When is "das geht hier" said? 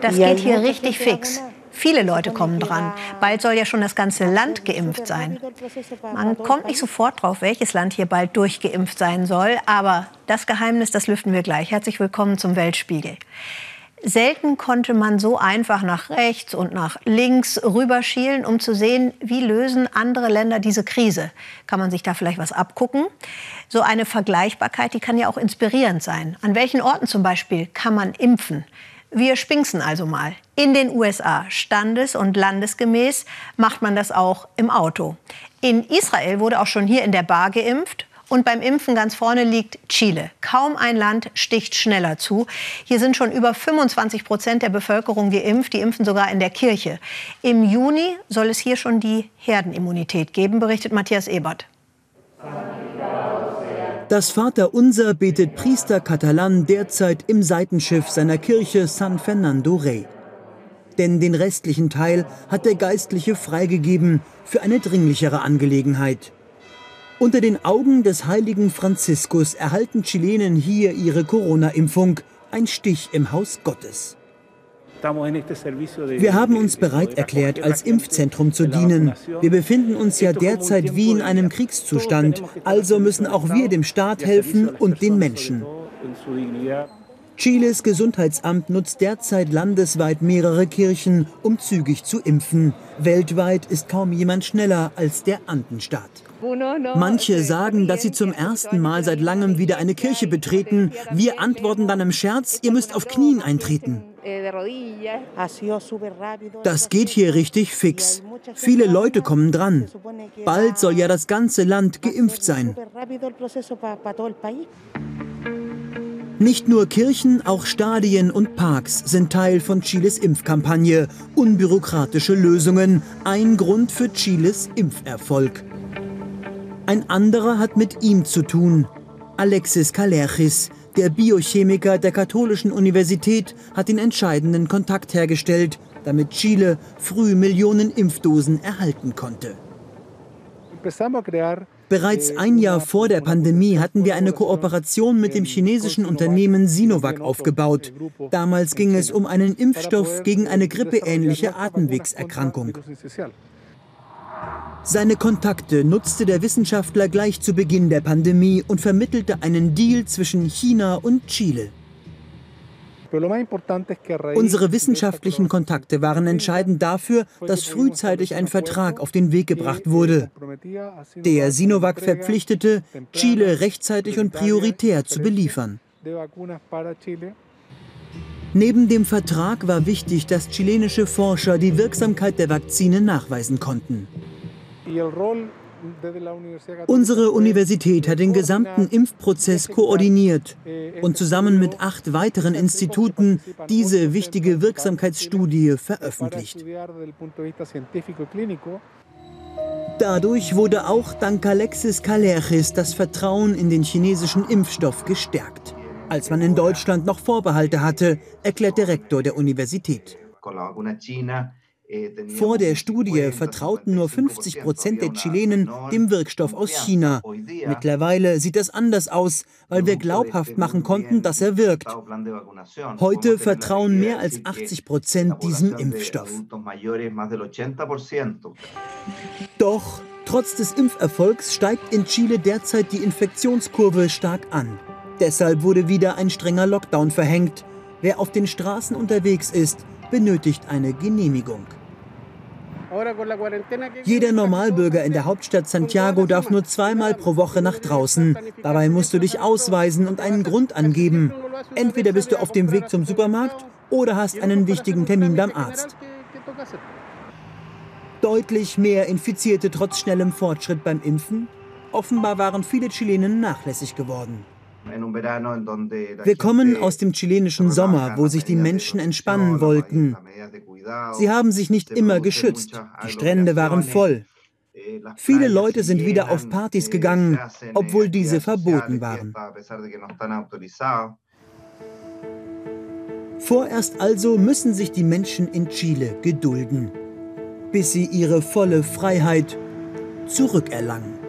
0.00-0.62, 106.62-107.34